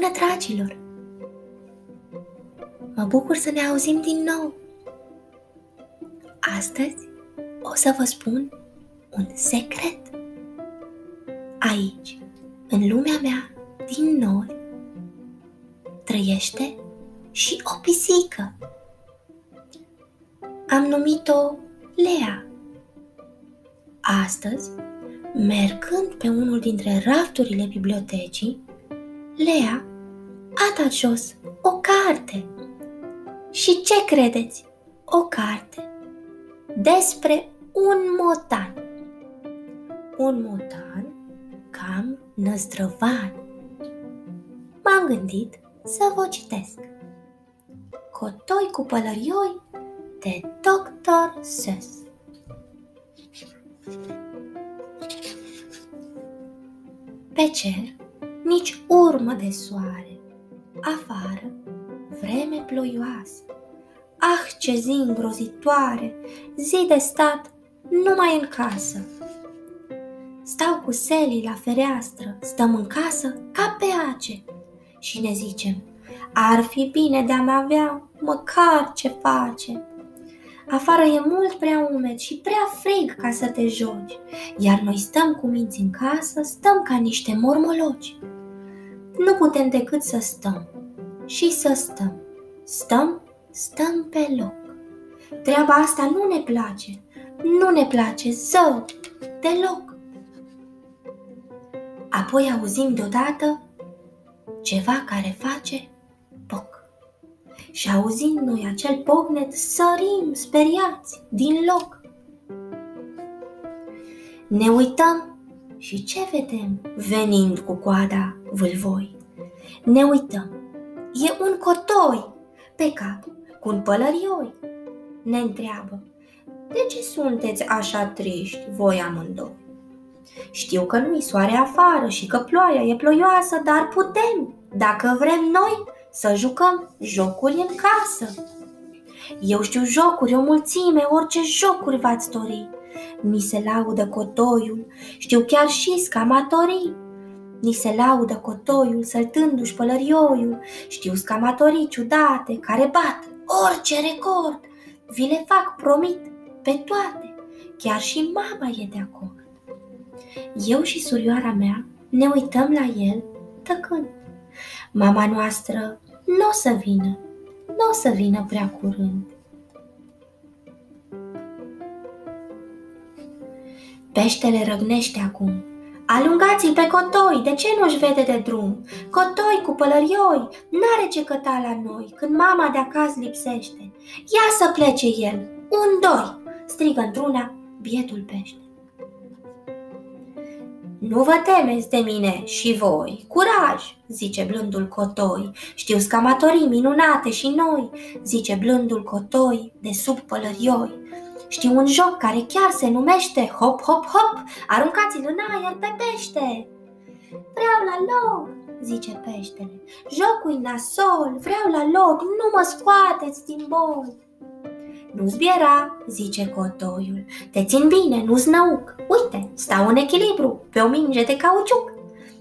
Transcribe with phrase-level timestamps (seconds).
[0.00, 0.76] Bună, dragilor!
[2.94, 4.54] Mă bucur să ne auzim din nou.
[6.58, 7.08] Astăzi
[7.62, 8.52] o să vă spun
[9.10, 9.98] un secret.
[11.58, 12.18] Aici,
[12.68, 13.50] în lumea mea,
[13.94, 14.56] din nori,
[16.04, 16.76] trăiește
[17.30, 18.54] și o pisică.
[20.68, 21.54] Am numit-o
[21.94, 22.46] Lea.
[24.24, 24.70] Astăzi,
[25.34, 28.60] mergând pe unul dintre rafturile bibliotecii,
[29.36, 29.84] Lea
[30.54, 32.46] a dat jos o carte.
[33.50, 34.64] Și ce credeți?
[35.04, 35.90] O carte
[36.76, 38.74] despre un motan.
[40.16, 41.06] Un motan
[41.70, 43.32] cam năzdrăvan.
[44.84, 46.78] M-am gândit să vă citesc.
[48.12, 49.60] Cotoi cu pălărioi
[50.20, 51.40] de Dr.
[51.40, 51.88] Seuss.
[57.32, 57.94] Pe cer
[58.44, 60.09] nici urmă de soare.
[60.96, 61.52] Afară,
[62.20, 63.42] vreme ploioasă.
[64.18, 66.16] Ah, ce zi îngrozitoare,
[66.56, 67.50] zi de stat
[67.90, 69.06] numai în casă.
[70.42, 74.42] Stau cu selii la fereastră, stăm în casă ca pe ace
[74.98, 75.82] și ne zicem,
[76.32, 79.84] ar fi bine de-am avea măcar ce face.
[80.70, 84.18] Afară e mult prea umed și prea frig ca să te joci,
[84.58, 88.16] iar noi stăm cu minți în casă, stăm ca niște mormologi.
[89.18, 90.68] Nu putem decât să stăm
[91.26, 92.16] și să stăm.
[92.64, 94.54] Stăm, stăm pe loc.
[95.42, 97.00] Treaba asta nu ne place,
[97.42, 98.84] nu ne place zău,
[99.40, 99.96] deloc.
[102.08, 103.62] Apoi auzim deodată
[104.62, 105.90] ceva care face
[107.70, 112.00] și auzind noi acel pocnet, sărim speriați din loc.
[114.46, 115.29] Ne uităm
[115.80, 119.16] și ce vedem venind cu coada vâlvoi?
[119.84, 120.50] Ne uităm.
[121.12, 122.34] E un cotoi
[122.76, 123.24] pe cap
[123.60, 124.54] cu un pălărioi.
[125.22, 126.02] Ne întreabă,
[126.68, 129.58] de ce sunteți așa triști voi amândoi?
[130.50, 135.84] Știu că nu-i soare afară și că ploaia e ploioasă, dar putem, dacă vrem noi,
[136.10, 138.44] să jucăm jocuri în casă.
[139.40, 142.68] Eu știu jocuri, o mulțime, orice jocuri v-ați dori.
[143.20, 144.86] Ni se laudă cotoiul,
[145.18, 146.94] știu chiar și scamatorii.
[147.60, 153.18] Ni se laudă cotoiul, săltându-și pălărioiul, știu scamatorii ciudate care bat
[153.70, 154.60] orice record.
[155.06, 156.18] Vi le fac, promit,
[156.62, 157.34] pe toate,
[157.78, 159.44] chiar și mama e de acord.
[160.66, 163.24] Eu și surioara mea ne uităm la el
[163.62, 164.06] tăcând.
[164.92, 167.18] Mama noastră nu o să vină,
[167.66, 169.24] nu o să vină prea curând.
[174.12, 175.64] Peștele răgnește acum.
[176.06, 178.84] Alungați-l pe cotoi, de ce nu-și vede de drum?
[179.10, 183.92] Cotoi cu pălărioi, n-are ce căta la noi, când mama de acasă lipsește.
[184.16, 188.58] Ia să plece el, un, doi, strigă într-una bietul pește.
[190.98, 197.48] Nu vă temeți de mine și voi, curaj, zice blândul cotoi, știu scamatorii minunate și
[197.48, 197.90] noi,
[198.22, 200.98] zice blândul cotoi de sub pălărioi.
[201.50, 204.34] Știu un joc care chiar se numește Hop, hop, hop,
[204.66, 206.68] aruncați-l în aer pe pește.
[207.28, 208.48] Vreau la loc,
[208.82, 214.14] zice peștele, jocul nasol, vreau la loc, nu mă scoateți din bol.
[215.12, 218.94] Nu-ți biera, zice cotoiul, te țin bine, nu-ți năuc.
[219.08, 221.92] Uite, stau în echilibru, pe o minge de cauciuc.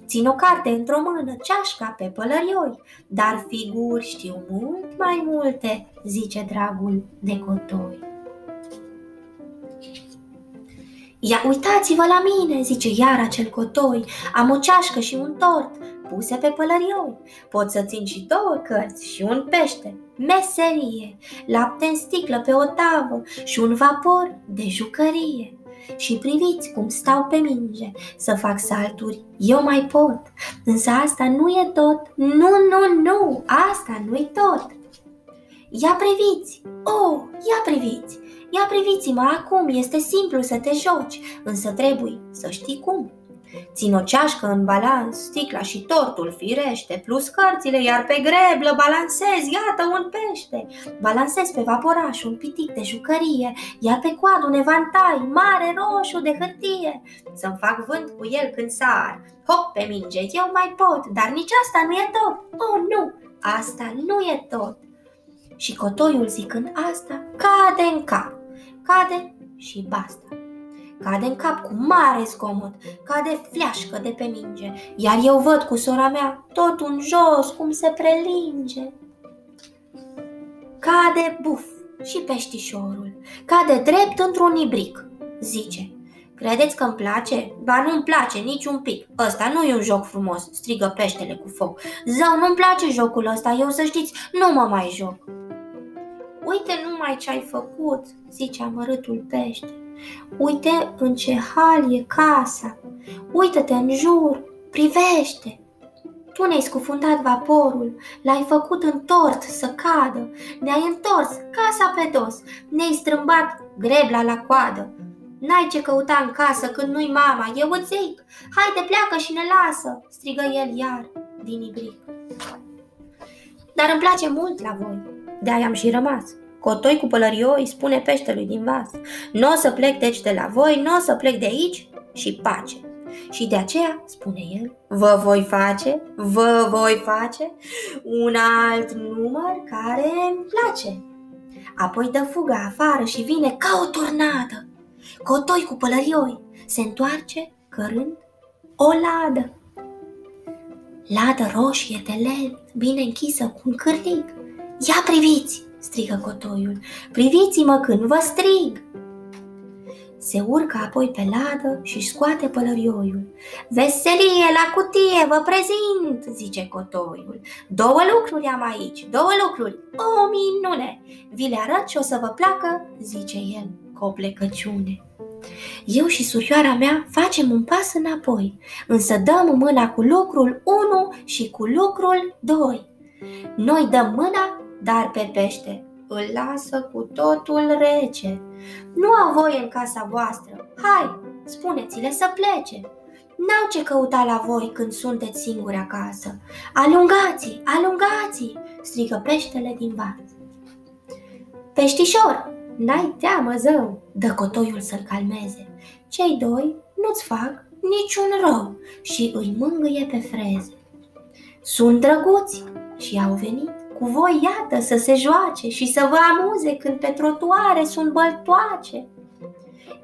[0.06, 6.46] Țin o carte într-o mână, ceașca pe pălărioi, dar figuri știu mult mai multe, zice
[6.50, 8.09] dragul de cotoi.
[11.20, 15.72] Ia uitați-vă la mine, zice iar acel cotoi, am o ceașcă și un tort,
[16.10, 17.18] puse pe pălărioi.
[17.50, 22.66] Pot să țin și două cărți și un pește, meserie, lapte în sticlă pe o
[22.66, 25.58] tavă și un vapor de jucărie.
[25.98, 30.22] Și priviți cum stau pe minge să fac salturi, eu mai pot.
[30.66, 34.68] Însă asta nu e tot, nu, nu, nu, asta nu-i tot.
[35.70, 38.20] Ia priviți, oh, ia priviți,
[38.50, 43.12] ia priviți-mă acum, este simplu să te joci, însă trebuie să știi cum.
[43.74, 49.42] Țin o ceașcă în balans, sticla și tortul firește, plus cărțile, iar pe greblă balansez,
[49.58, 50.68] iată un pește.
[51.02, 56.38] Balansez pe vaporaș un pitic de jucărie, iar pe coadă un evantai mare roșu de
[56.40, 57.02] hârtie.
[57.34, 61.58] Să-mi fac vânt cu el când sar, hop pe minge, eu mai pot, dar nici
[61.62, 62.36] asta nu e tot.
[62.66, 63.02] Oh, nu,
[63.58, 64.78] asta nu e tot.
[65.56, 68.39] Și cotoiul zicând asta, cade în cap,
[68.90, 70.28] cade și basta.
[71.04, 75.76] cade în cap cu mare zgomot, cade fleașcă de pe minge, iar eu văd cu
[75.76, 78.92] sora mea tot un jos cum se prelinge.
[80.80, 81.64] Cade buf
[82.04, 83.14] și peștișorul,
[83.46, 85.06] cade drept într-un ibric,
[85.40, 85.92] zice.
[86.36, 87.52] Credeți că îmi place?
[87.64, 89.08] Ba nu-mi place nici un pic.
[89.18, 91.82] Ăsta nu e un joc frumos, strigă peștele cu foc.
[92.06, 95.39] Zău, nu-mi place jocul ăsta, eu să știți, nu mă mai joc.
[96.52, 99.76] Uite numai ce ai făcut, zice amărâtul pește.
[100.38, 102.78] Uite în ce hal e casa.
[103.32, 105.60] Uită-te în jur, privește.
[106.34, 112.92] Tu ne-ai scufundat vaporul, l-ai făcut întort să cadă, ne-ai întors casa pe dos, ne-ai
[112.92, 114.90] strâmbat grebla la coadă.
[115.40, 118.26] N-ai ce căuta în casă când nu-i mama, eu îți zic,
[118.56, 121.10] haide pleacă și ne lasă, strigă el iar
[121.44, 121.98] din ibric.
[123.76, 126.24] Dar îmi place mult la voi, de-aia am și rămas.
[126.60, 128.90] Cotoi cu pălărioi spune peștelui din vas.
[129.32, 132.40] Nu o să plec deci de la voi, nu o să plec de aici și
[132.44, 132.76] pace.
[133.30, 137.52] Și de aceea, spune el, vă voi face, vă voi face
[138.04, 138.36] un
[138.70, 141.04] alt număr care îmi place.
[141.76, 144.68] Apoi dă fuga afară și vine ca o tornadă.
[145.24, 148.18] Cotoi cu pălărioi se întoarce cărând
[148.76, 149.54] o ladă.
[151.08, 154.39] Ladă roșie de lemn, bine închisă cu un cârlig.
[154.88, 156.80] Ia priviți, strigă cotoiul,
[157.12, 158.82] priviți-mă când vă strig!
[160.18, 163.28] Se urcă apoi pe ladă și scoate pălărioiul.
[163.70, 167.40] Veselie la cutie, vă prezint, zice cotoiul.
[167.68, 171.02] Două lucruri am aici, două lucruri, o minune.
[171.34, 175.04] Vi le arăt și o să vă placă, zice el cu o plecăciune.
[175.86, 181.50] Eu și surioara mea facem un pas înapoi, însă dăm mâna cu lucrul 1 și
[181.50, 182.88] cu lucrul 2.
[183.56, 188.42] Noi dăm mâna, dar pe pește îl lasă cu totul rece.
[188.96, 190.68] Nu au voie în casa voastră.
[190.82, 192.82] Hai, spuneți-le să plece.
[193.38, 196.38] N-au ce căuta la voi când sunteți singuri acasă.
[196.74, 200.30] Alungați, alungați, strigă peștele din vas.
[201.74, 205.68] Peștișor, n-ai teamă, zău, dă cotoiul să-l calmeze.
[206.08, 210.74] Cei doi nu-ți fac niciun rău și îi mângâie pe freze.
[211.62, 212.64] Sunt drăguți
[212.98, 217.08] și au venit cu voi, iată, să se joace și să vă amuze când pe
[217.08, 219.08] trotuare sunt băltoace.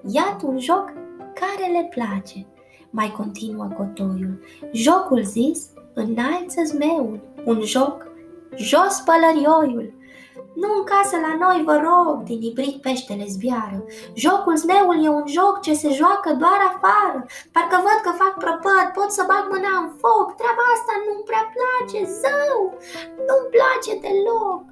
[0.07, 0.93] Iată un joc
[1.33, 2.47] care le place,
[2.89, 4.39] mai continuă cotoiul.
[4.71, 8.07] Jocul zis, înalță zmeul, un joc,
[8.55, 9.93] jos pălărioiul,
[10.61, 13.79] nu în casă la noi, vă rog, din ibric peștele zbiară.
[14.23, 17.19] Jocul zmeul e un joc ce se joacă doar afară.
[17.53, 20.27] Parcă văd că fac prăpăt, pot să bag mâna în foc.
[20.39, 22.59] Treaba asta nu-mi prea place, zău,
[23.27, 24.63] nu-mi place deloc.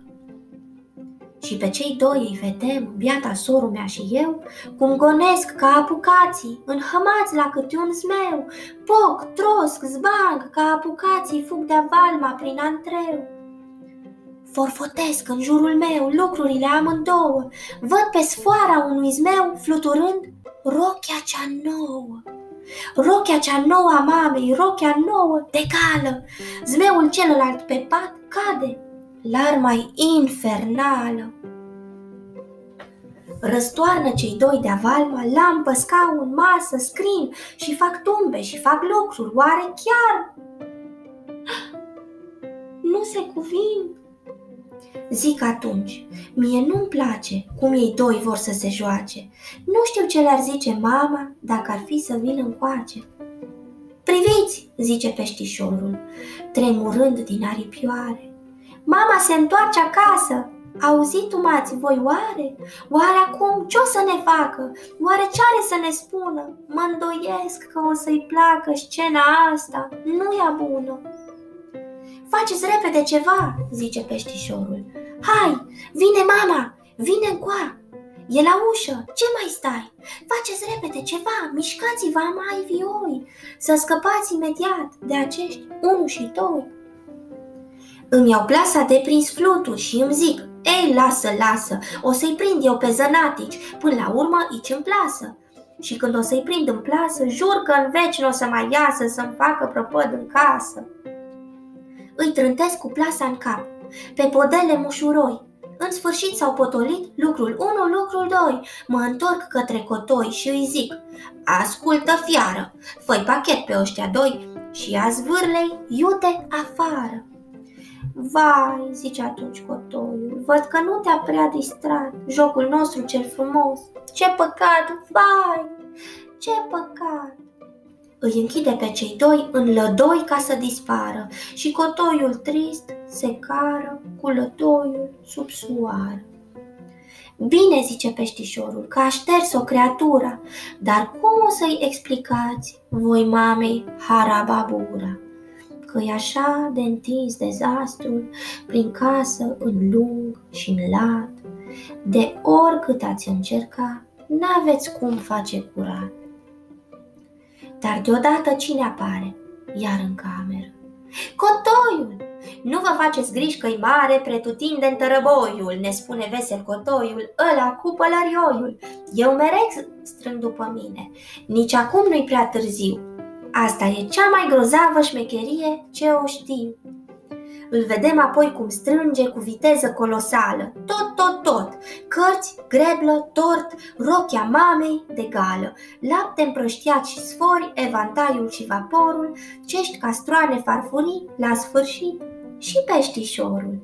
[1.46, 4.44] Și pe cei doi îi vedem, biata sorul mea și eu,
[4.78, 8.48] cum gonesc ca apucații, înhămați la câte un zmeu,
[8.90, 13.33] poc, trosc, zbang, ca apucații fug de valma prin antreu.
[14.54, 17.48] Forfotesc în jurul meu lucrurile amândouă,
[17.82, 20.20] văd pe sfoara unui zmeu fluturând
[20.64, 22.22] rochia cea nouă.
[22.96, 26.24] Rochia cea nouă a mamei, rochia nouă de gală,
[26.66, 28.80] zmeul celălalt pe pat cade,
[29.22, 31.34] larma infernală.
[33.40, 39.36] Răstoarnă cei doi de avalma, lampă, scaun, masă, scrin și fac tumbe și fac lucruri,
[39.36, 40.36] oare chiar?
[42.92, 44.02] Nu se cuvin
[45.10, 49.30] Zic atunci, mie nu-mi place cum ei doi vor să se joace.
[49.66, 53.00] Nu știu ce le-ar zice mama dacă ar fi să vină încoace.
[54.04, 56.00] Priviți, zice peștișorul,
[56.52, 58.34] tremurând din aripioare.
[58.84, 60.48] Mama se întoarce acasă.
[60.82, 62.56] Auzit umați voi oare?
[62.90, 64.72] Oare acum ce o să ne facă?
[65.06, 66.44] Oare ce are să ne spună?
[66.68, 69.24] Mă îndoiesc că o să-i placă scena
[69.54, 69.90] asta.
[70.04, 71.00] Nu e bună.
[72.30, 74.83] Faceți repede ceva, zice peștișorul.
[75.30, 77.78] Hai, vine mama, vine încoa.
[78.28, 79.94] E la ușă, ce mai stai?
[80.32, 83.28] Faceți repede ceva, mișcați-vă mai vioi,
[83.60, 86.72] să scăpați imediat de acești unu și doi.
[88.10, 92.66] Îmi iau plasa de prins fluturi și îmi zic, ei, lasă, lasă, o să-i prind
[92.66, 95.38] eu pe zănatici, până la urmă aici în plasă.
[95.82, 98.68] Și când o să-i prind în plasă, jur că în veci nu o să mai
[98.72, 100.88] iasă să-mi facă prăpăd în casă
[102.16, 103.66] îi trântesc cu plasa în cap,
[104.16, 105.42] pe podele mușuroi.
[105.78, 108.68] În sfârșit s-au potolit lucrul 1, lucrul 2.
[108.88, 110.94] Mă întorc către cotoi și îi zic,
[111.62, 112.74] ascultă fiară,
[113.06, 117.26] făi pachet pe ăștia doi și ia zvârlei iute afară.
[118.14, 123.80] Vai, zice atunci cotoiul, văd că nu te-a prea distrat jocul nostru cel frumos.
[124.14, 125.70] Ce păcat, vai!
[126.38, 127.43] Ce păcat!
[128.26, 134.02] Îi închide pe cei doi în lădoi ca să dispară și cotoiul trist se cară
[134.22, 136.24] cu lădoiul sub soară.
[137.38, 140.42] Bine, zice peștișorul, că a șters o creatură,
[140.80, 145.20] dar cum o să-i explicați voi mamei Harababura?
[145.86, 148.30] că e așa de întins dezastrul
[148.68, 151.30] prin casă, în lung și în lat,
[152.04, 156.23] de oricât ați încerca, n-aveți cum face curat.
[157.84, 159.36] Dar deodată cine apare?
[159.74, 160.74] Iar în cameră.
[161.36, 162.16] Cotoiul!
[162.64, 167.94] Nu vă faceți griji că-i mare pretutinde în tărăboiul, ne spune vesel cotoiul, ăla cu
[167.94, 168.78] pălărioiul.
[169.14, 169.68] Eu mereu
[170.04, 171.12] strâng după mine,
[171.48, 173.00] nici acum nu-i prea târziu.
[173.52, 176.76] Asta e cea mai grozavă șmecherie ce o știu.
[177.76, 181.70] Îl vedem apoi cum strânge cu viteză colosală, tot, tot, tot,
[182.08, 189.98] cărți, greblă, tort, rochia mamei de gală, lapte împrăștiat și sfori, evantaiul și vaporul, cești
[189.98, 192.22] castroane farfurii, la sfârșit
[192.58, 193.78] și peștișorul.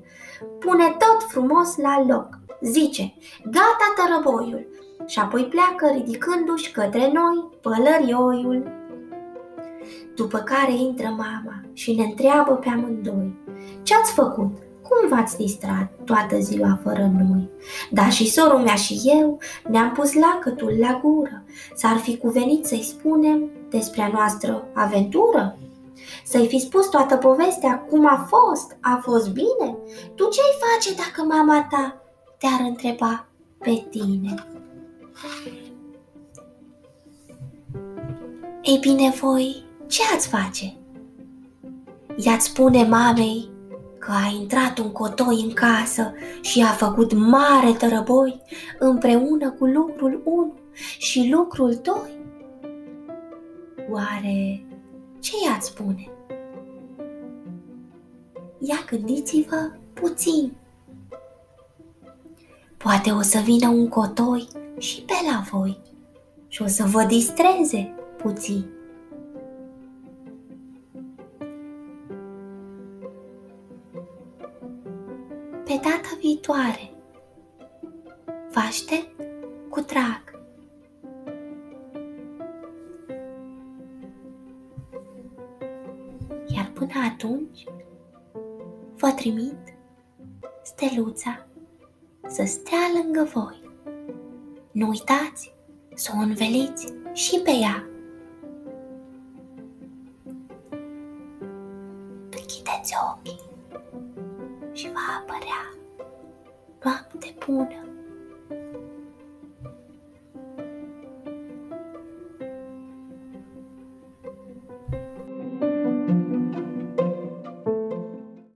[0.59, 2.27] Pune tot frumos la loc,
[2.61, 4.67] zice, gata tărăboiul,
[5.05, 8.78] și apoi pleacă ridicându-și către noi pălărioiul.
[10.15, 13.37] După care intră mama și ne întreabă pe amândoi,
[13.83, 14.57] ce ați făcut?
[14.89, 17.49] Cum v-ați distrat toată ziua fără noi?
[17.91, 21.43] Dar și sorul mea și eu ne-am pus lacătul la gură.
[21.75, 25.57] S-ar fi cuvenit să-i spunem despre a noastră aventură?
[26.25, 29.77] Să-i fi spus toată povestea cum a fost, a fost bine?
[30.15, 32.01] Tu ce-ai face dacă mama ta
[32.37, 33.27] te-ar întreba
[33.57, 34.33] pe tine?
[38.61, 40.77] Ei bine, voi ce ați face?
[42.15, 43.49] I-ați spune mamei
[43.99, 48.41] că a intrat un cotoi în casă și a făcut mare tărăboi
[48.79, 50.53] împreună cu lucrul 1
[50.97, 51.95] și lucrul 2?
[53.91, 54.65] Oare
[55.19, 56.09] ce i-ați spune?
[58.59, 60.53] Ia gândiți-vă puțin.
[62.77, 65.77] Poate o să vină un cotoi și pe la voi
[66.47, 68.78] și o să vă distreze puțin.
[75.69, 76.91] Pe data viitoare.
[78.51, 79.21] Vă aștept
[79.69, 80.23] cu drag.
[86.47, 87.63] Iar până atunci,
[88.97, 89.77] vă trimit
[90.63, 91.47] steluța
[92.27, 93.61] să stea lângă voi.
[94.71, 95.53] Nu uitați
[95.93, 97.89] să o înveliți și pe ea.
[104.79, 105.73] Și va apărea
[106.83, 107.88] noapte bună.